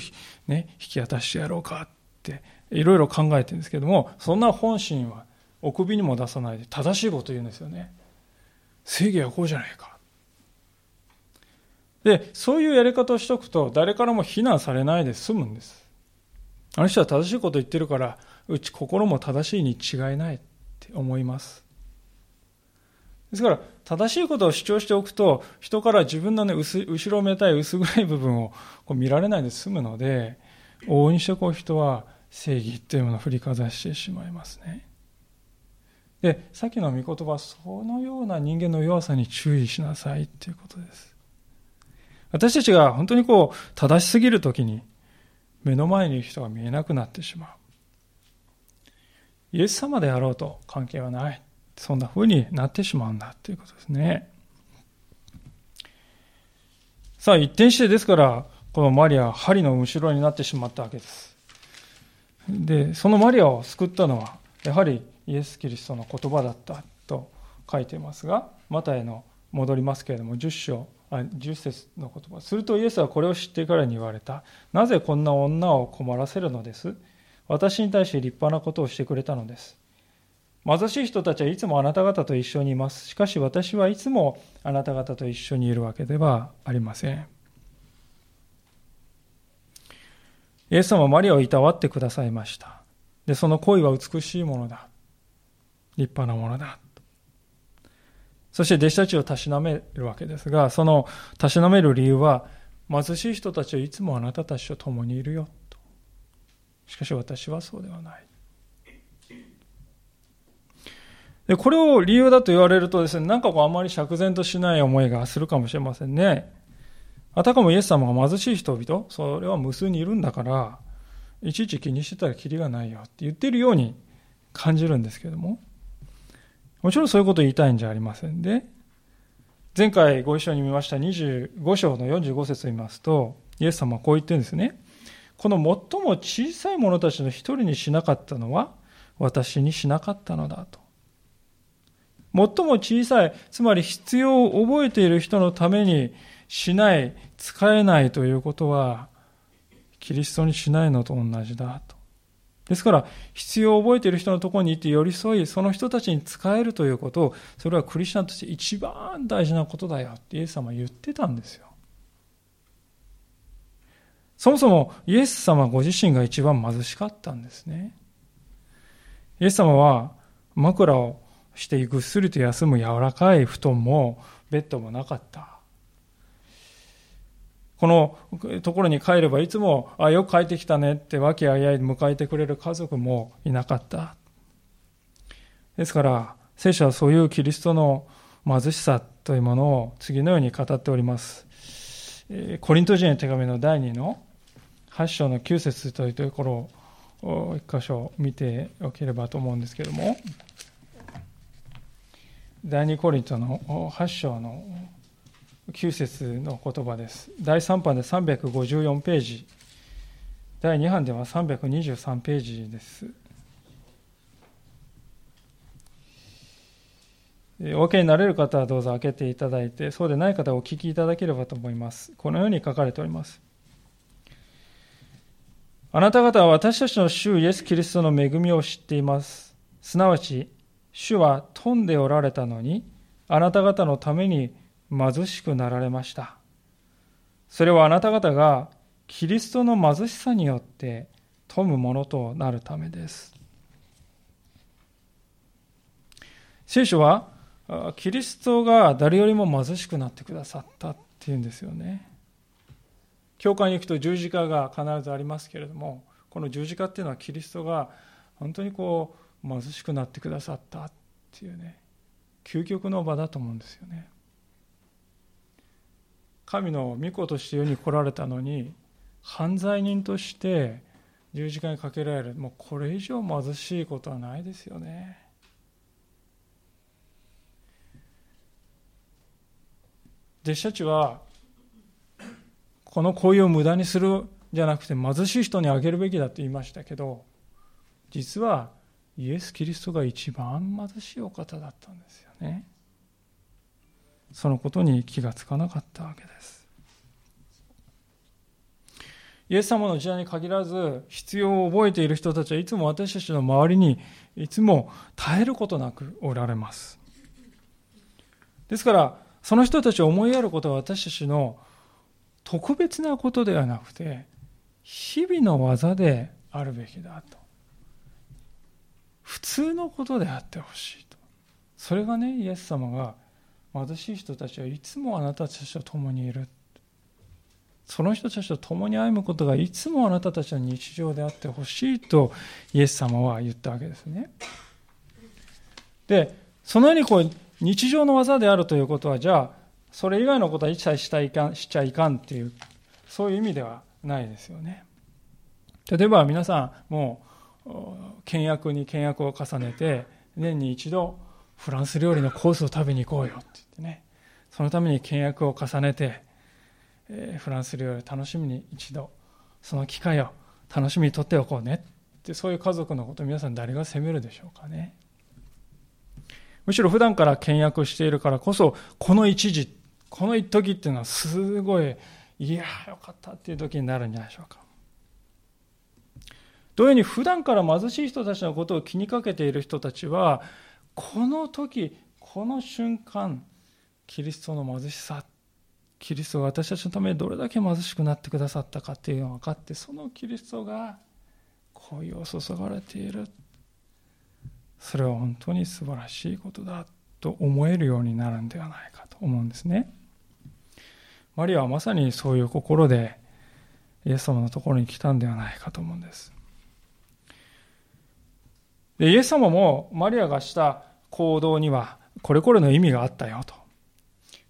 [0.47, 1.87] ね、引き渡してやろうかっ
[2.23, 5.25] ていろいろ考えてるんですけども、そんな本心は
[5.61, 7.93] お首にも出さないで正しいこと言うんですよね。
[8.87, 9.97] 正義はこうじゃないか。
[12.03, 15.85] で、そういうやり方をしとくと誰からも非難されないで済むんです。
[16.77, 20.39] あの人は正しいこと言ってるから、うち心も正しいに違いないっ
[20.79, 21.65] て思います。
[23.29, 28.53] ですから、正しいことを主張しておくと、人から自分のね、後ろめたい薄暗い部分を
[28.85, 30.39] こう見られないで済むので、
[30.83, 34.87] 往々にしてこう人は正義というものを振りかざしてしまいますね。
[36.21, 41.15] で、さっきの御言葉、そのような人間の弱さに注意しなさいということです。
[42.31, 44.81] 私たちが本当にこう、正しすぎるときに、
[45.63, 47.49] 目の前にいる人が見えなくなってしまう。
[49.53, 51.41] イエス様であろうと関係はない。
[51.77, 54.29] そんな風になってしまうんだということですね。
[57.19, 61.37] さあ、一転してですから、このマリアは針の後ろになってしまったわけです。
[62.49, 67.29] で、そのマリアを救ったのは、やはりイエス・キリストの言葉だったと
[67.69, 72.41] 書いていますが、マタイの戻りますけれども、10章、あ10節の言葉。
[72.41, 74.43] するとイエスはこれを知ってからに言われた。
[74.73, 76.95] なぜこんな女を困らせるのです？
[77.47, 79.77] 私に対して立派なことをしてくれたのです。
[80.65, 83.07] 貧しい人たちはいつもあなた方と一緒にいます。
[83.07, 87.25] しかし私はいつもあなた方と一緒にいるわけではありません。
[90.69, 92.81] イエス様はマリアをいたわってくださいました。
[93.25, 94.87] で、その恋は美しいものだ。
[95.97, 96.79] 立派なものだ。
[98.51, 102.45] そして弟子たちをたしなめるわけですが、そのたしなめる理由は、
[102.89, 105.47] 貧しい人たちはいつもあなたたちと共にいるよ。
[105.69, 105.77] と
[106.87, 108.23] しかし私はそうではない。
[111.47, 116.51] で、これを理由だと言われるとですね、なんかこうあまり釈然としない思いがするかもしれませんね。
[117.33, 120.79] あたかもイエス様が貧しい人々、それは無数にいるんだから、
[121.41, 123.95] いちいち気にしてたらキリがないよって言ってるように
[124.53, 125.59] 感じるんですけども、
[126.87, 128.63] もちろんそういうことを言いたいんじゃありませんで、
[129.77, 134.81] 前回ご一緒に見ました25章の45節を見ますと、イエス様はこう言ってるんですね。
[135.35, 138.73] この最も小さい者たちの一人にしなかったのは、
[139.19, 140.79] 私にしなかったのだと。
[142.33, 146.13] 最も小さい、つまり必要を覚えている人のために
[146.47, 149.09] しない、使えないということは、
[149.99, 151.96] キリストにしないのと同じだと。
[152.67, 161.67] ですから、必要を覚えている人のところに行って寄り添い、その人たちに仕えるということを、それはクリスチャンとして一番大事なことだよってイエス様は言ってたんですよ。
[164.37, 167.95] そもそもイエス様ご自身が一番貧しかったんですね。
[169.39, 170.11] イエス様は
[170.53, 171.19] 枕を
[171.55, 175.56] してぐっすりと休む柔らかい布団もベッドもなかった。
[177.79, 178.17] この
[178.61, 184.15] ところに帰ればいつも、あ、よく帰ってきたねって和気あいあい迎えてくれる家族もいなかった。
[185.77, 188.07] ですから、聖書はそういうキリストの
[188.45, 191.45] 貧しさというものを次のように語っております。
[192.61, 194.21] コリント人の手紙の第2の
[194.91, 196.69] 8章の9節というところ
[197.21, 200.17] を一箇所見ておければと思うんですけれども、
[202.65, 203.59] 第2コリントの
[203.91, 204.65] 8章の
[205.71, 207.29] 9節の言葉です。
[207.41, 209.47] 第3版で354ページ、
[210.61, 213.07] 第2版では323ページです。
[217.59, 222.13] お分けになれる方はどうぞ開けていただいて、そうでない方はお聞きいただければと思います。
[222.15, 223.41] このように書かれております。
[225.91, 229.55] あなた方は私たちの主イエス・キリストの恵みを知っています。
[229.81, 230.49] すなわち、
[230.91, 232.83] 主は富んでおられたのに、
[233.27, 234.53] あなた方のために
[234.89, 236.37] 貧しくなられました。
[237.49, 238.69] それはあなた方が
[239.07, 241.07] キリストの貧しさによって
[241.47, 243.33] 富むものとなるためです。
[246.65, 247.29] 聖書は
[247.95, 252.09] キリストが誰よりも貧しくなってくださったっていうんですよね。
[253.37, 257.89] 教会に行くと十字架が必ずありますけれども、この十字架っていうのはキリストが
[258.35, 260.91] 本当にこう貧しくなってくださったっ
[261.31, 261.77] ていうね、
[262.43, 264.07] 究極の場だと思うんですよね。
[266.47, 268.73] 神の御子として世に来られたのに
[269.21, 270.81] 犯罪人として
[271.33, 275.19] 十字架にかけられるもうこれ以上貧しいことはないですよね
[280.43, 281.19] 弟子たちは
[282.85, 284.23] この行為を無駄にする
[284.53, 287.25] じゃなくて貧しい人にあげるべきだと言いましたけど
[288.09, 288.71] 実は
[289.17, 292.65] イエス・キリストが一番貧しいお方だったんですよね。
[294.31, 296.67] そのことに気がつかなかったわけです。
[299.49, 303.97] イエス様の時代に限らず必要を覚えている人たちはいつも私たちの周りに
[304.35, 306.99] いつも絶えることなくおられます。
[308.67, 311.57] ですからその人たちを思いやることは私たちの
[312.43, 314.25] 特別なことではなくて
[314.83, 317.37] 日々の技であるべきだと
[319.21, 321.17] 普通のことであってほしいと
[321.77, 323.15] それがねイエス様が
[323.85, 326.47] 貧しい人たちはいつもあなたたちと共にいる。
[327.85, 332.33] その人たちと共に歩むことがいつもあなたたちの日常であってほしいと
[332.73, 334.29] イエス様は言ったわけですね。
[336.07, 337.29] でそのようにこう
[337.61, 339.51] 日常の技であるということはじゃあ
[339.91, 342.51] それ以外のことは一切したいかんしちゃいかんっていう
[343.07, 344.83] そういう意味ではないですよね。
[345.89, 347.21] 例えば皆さんも
[347.65, 347.69] う
[348.25, 350.05] 倹約に倹約を重ねて
[350.35, 351.17] 年に一度
[351.55, 353.66] フランス料理のコースを食べに行こうよって。
[353.77, 354.03] ってね。
[354.49, 356.23] そのために契約を重ねて、
[357.09, 359.11] えー、フランス料理を楽しみに一度
[359.61, 360.29] その機会を
[360.73, 361.83] 楽しみにとっておこうね。
[362.19, 364.95] ってそういう家族のこと皆さん誰が責めるでしょうかね。
[366.65, 369.73] むしろ普段から倹約しているからこそこの一時
[370.09, 371.95] この一時っていうのはすごい
[372.39, 374.59] いやよかったっていう時になるんじゃないでしょうか。
[376.75, 380.43] 同様に普段から貧しい人たちのことを気にかけている人たちは
[380.93, 383.43] この時この瞬間
[384.07, 385.23] キリストの貧しさ
[385.99, 390.97] キリストが私たちのためにどれだけ貧しくなってくださったかっていうのが分かってそのキリストが
[391.73, 393.27] 恋を注がれている。
[394.79, 396.85] それは本当に素晴らしいことだ
[397.19, 399.91] と思えるようになるんではないかと思うんですね。
[401.35, 403.17] マリアはまさにそういう心で
[404.05, 406.31] イエス様のところに来たんではないかと思うんです。
[408.99, 413.66] でイエス様もマリアがした行動にはこれこれの意味があったよと。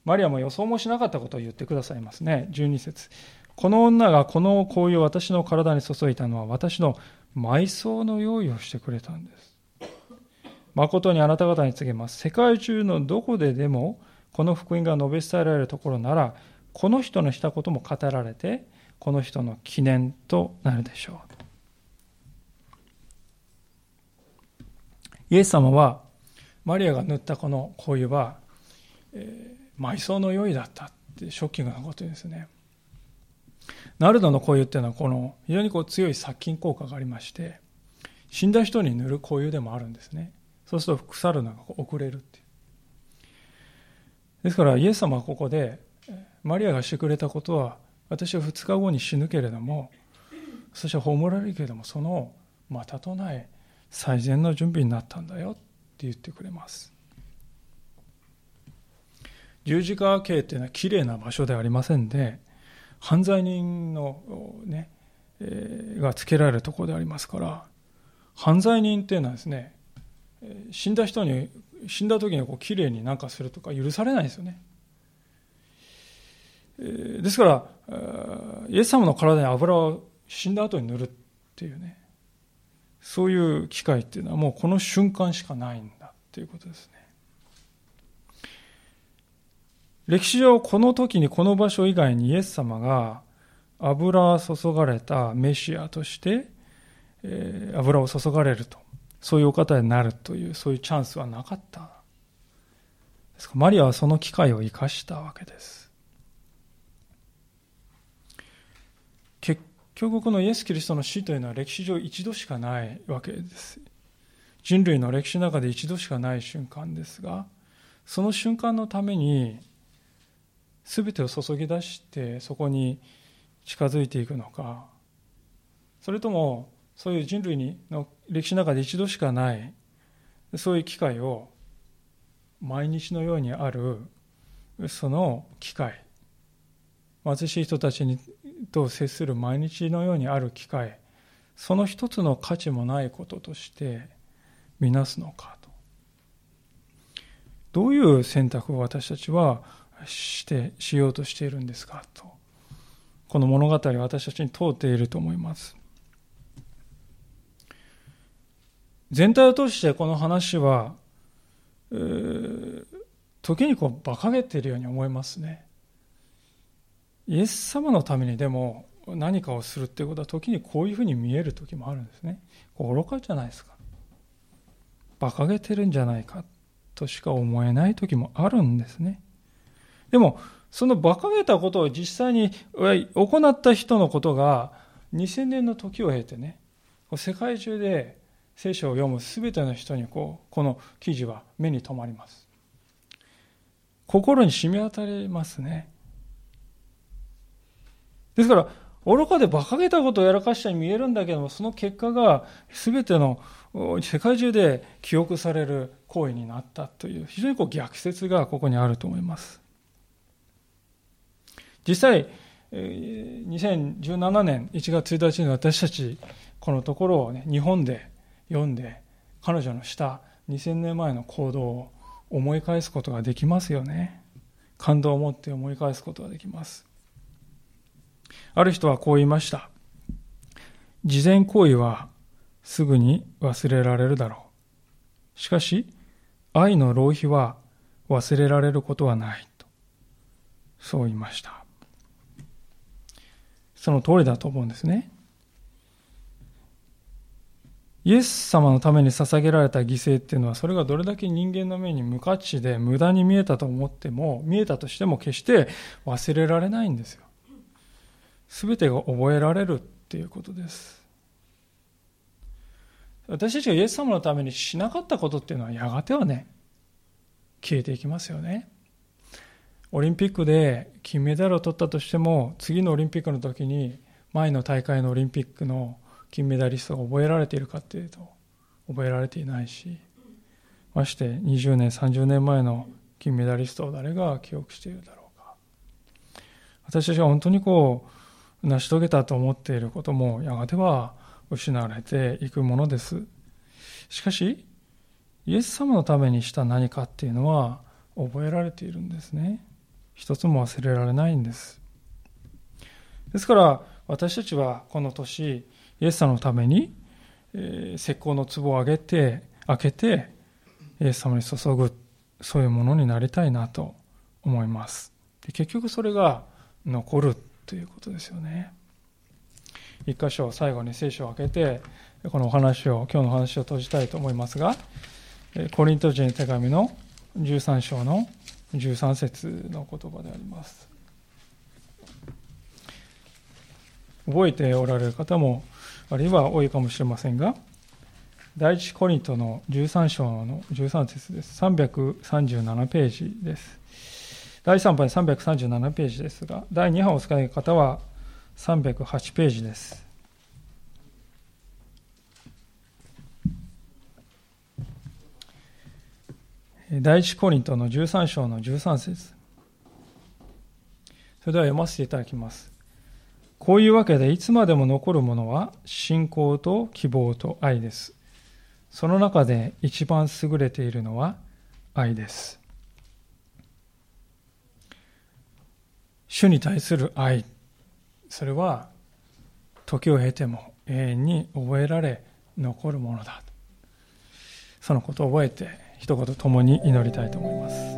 [0.08, 2.48] マリアも予想もしなかったことを言ってくださいますね。
[2.52, 3.10] 12節
[3.58, 6.98] この女がこの香油を私の体に注いだのは私の
[7.36, 9.58] 埋葬の用意をしてくれたんです。
[10.76, 12.20] 誠にあなた方に告げます。
[12.20, 14.00] 世界中のどこででも
[14.32, 16.36] この福音が述べ伝えられるところなら、
[16.72, 18.66] この人のしたことも語られて、
[19.00, 21.20] この人の記念となるでしょ
[25.30, 25.34] う。
[25.36, 26.02] イエス様は
[26.64, 28.38] マリアが塗ったこの香油は、
[29.12, 32.48] えー、埋葬の良いだったってショッキングなことですね。
[34.00, 37.60] ナルドの香油っていうのはこの非常にこう強い殺菌効果がありまして
[38.30, 40.32] 死んだ人に塗る紅油でもあるんですね。
[40.66, 42.46] そうすると腐るのが遅れるっていう。
[44.44, 45.80] ですからイエス様はここで
[46.44, 47.78] マリアがしてくれたことは
[48.10, 49.92] 私は2日後に死ぬけれども
[50.74, 52.32] そして葬られるけれどもその
[52.70, 53.48] またとない
[53.90, 55.60] 最善の準備になったんだよって
[56.00, 56.94] 言ってくれます
[59.68, 62.40] 十字架系っていうのはきれいな場所ではありませんで
[63.00, 64.24] 犯罪人の
[64.64, 64.90] ね、
[65.42, 67.66] えー、がつけられるところでありますから
[68.34, 69.76] 犯罪人っていうのはですね
[70.72, 71.50] 死んだ人に
[71.88, 74.62] 死んだ時にこうきれいに何かするとか許されないですよね。
[76.80, 77.66] ですから
[78.70, 81.10] イエス様の体に油を死んだ後に塗るっ
[81.56, 81.98] ていうね
[83.02, 86.97] そういう機会っていうのはもうこの瞬間しかないんだっていうことですね。
[90.08, 93.22] 歴史上この時にこの場所以外にイエス様が
[93.80, 96.48] 油注がれたメシアとして、
[97.24, 98.80] えー、油を注がれると。
[99.20, 101.82] そういうお方になるというそういうチャンスはなかった。
[103.36, 105.92] ですからマリアはその機会を生かしたわけです。
[109.42, 109.62] 結
[109.96, 113.80] 局このイエス・キリストの死というのは歴史上一度しかないわけです。
[114.64, 117.48] 人類の歴史の中で一度しかない瞬間ですが、
[118.06, 119.60] その瞬間のために
[120.88, 123.02] 全てを注ぎ出してそこに
[123.66, 124.86] 近づいていくのか、
[126.00, 129.74] それともそういう人類の歴史の中で一度しかない
[130.56, 131.50] そういう機会を
[132.62, 134.00] 毎日のようにある
[134.88, 136.04] その機会。
[137.26, 138.18] 貧しい人たちに
[138.72, 140.98] と接する毎日のようにある機会。
[141.58, 144.08] その一つの価値もないこととして
[144.80, 145.70] 見なすのかと。
[147.74, 149.62] どういう選択を私たちは
[150.06, 152.26] してしようとしているんですかと
[153.28, 155.76] この物語は私たちに問うていると思います
[159.12, 160.94] 全体を通してこの話は、
[163.42, 165.66] 時にこう馬鹿げているように思いますね
[167.28, 172.42] イエス様のためにでも何かをするっていうことは時にこういうふうに見える時もあるんですね。
[172.78, 173.74] 愚かじゃないですか。
[175.20, 176.44] 馬鹿げてるんじゃないか
[176.96, 179.22] としか思えない時もあるんですね。
[180.12, 180.40] でも、
[180.72, 184.72] その馬鹿げたことを実際に行った人のことが
[185.14, 186.60] 2000年の時を経てね、
[187.16, 188.18] 世界中で
[188.56, 192.48] 聖書を読む全ての人にこうこの記事は目に留まります。
[194.08, 195.90] 心に染み渡りますね。
[198.36, 198.68] ですから、
[199.06, 203.40] 愚かで馬鹿げたことをやらかしたに見えるんだけども、その結果が全ての
[204.02, 209.62] 世界中で記憶される行為になったという、非常にこう逆説がここにあると思います。
[211.88, 212.28] 実際、
[212.72, 216.18] 2017年1月1日に私たち、
[216.60, 218.10] このところを、ね、日本で
[218.50, 219.02] 読んで、
[219.42, 221.92] 彼女のした2000年前の行動を
[222.30, 224.22] 思い返すことができますよね。
[224.78, 226.86] 感動を持って思い返すことができます。
[228.54, 229.70] ある人はこう言いました。
[231.06, 232.10] 事前行為は
[232.64, 234.46] すぐに忘れられるだろ
[235.36, 235.40] う。
[235.40, 235.88] しかし、
[236.54, 237.56] 愛の浪費は
[238.10, 239.66] 忘れられることはないと。
[240.80, 241.67] そう言いました。
[243.78, 245.10] その通りだと思うんですね。
[248.04, 255.68] イエス様のために捧げられた犠牲っていうのは、それがどれだけ人間の目に無価値で無駄に見えたと思っても、見えたとしても決して
[256.06, 257.24] 忘れられないんですよ。
[258.50, 261.04] 全てが覚えられるっていうことです。
[263.28, 266.48] 私たちがイエス様のためにしなかったことっていうのはやがてはね、
[267.62, 268.70] 消えていきますよね。
[269.92, 274.00] オリンピックで金メダルを取ったとしても、次のオリンピックの時に、
[274.34, 275.98] 前の大会のオリンピックの
[276.30, 278.20] 金メダリストが覚えられているかっていうと、
[278.88, 279.98] 覚えられていないし、
[280.94, 282.88] まして20年、30年前の
[283.20, 285.56] 金メダリストを誰が記憶しているだろうか。
[286.86, 288.08] 私たちは本当にこ
[288.64, 291.14] う、成し遂げたと思っていることもやがては
[291.50, 293.24] 失われていくものです。
[294.10, 294.66] しかし、
[295.46, 297.82] イエス様のためにした何かっていうのは
[298.16, 299.66] 覚えられているんですね。
[300.18, 301.80] 一つも忘れられないんです。
[303.32, 305.64] ですから私たちはこの年、
[306.00, 306.94] イエス様のために、
[307.54, 310.30] えー、石膏の壺をあげて、開けて、
[311.00, 311.96] イエス様に注ぐ、
[312.42, 313.96] そういうものになりたいなと
[314.44, 315.14] 思います。
[315.46, 316.44] で結局それが
[316.84, 317.36] 残る
[317.68, 318.74] ということですよね。
[320.08, 321.82] 一箇所最後に聖書を開けて
[322.32, 324.76] このお話を今日のお話を閉じたいと思いますが
[325.76, 326.96] コリント人手紙の
[327.38, 328.28] 13章の
[328.74, 330.90] 13節の言葉であります
[334.26, 335.64] 覚えておられる方も
[336.10, 337.56] あるいは多いかもしれませんが
[338.58, 341.62] 第一コリントの13章の13節です。
[341.64, 343.80] 337ページです。
[344.64, 348.00] 第3版337ページですが、第2版をお使いの方は
[348.58, 350.07] 308ページです。
[356.90, 359.34] 第一コリントの13章の13節
[361.42, 362.72] それでは読ませていただきます。
[363.60, 368.16] こういうわけでいつまでも残るものは信仰と希望と愛です。
[368.90, 371.36] その中で一番優れているのは
[371.94, 372.58] 愛です。
[376.30, 377.44] 主に対する愛、
[378.30, 378.90] それは
[379.86, 382.24] 時を経ても永遠に覚えられ
[382.58, 383.42] 残るものだ。
[384.80, 387.98] そのことを覚えて一言ともに祈りたいと思います。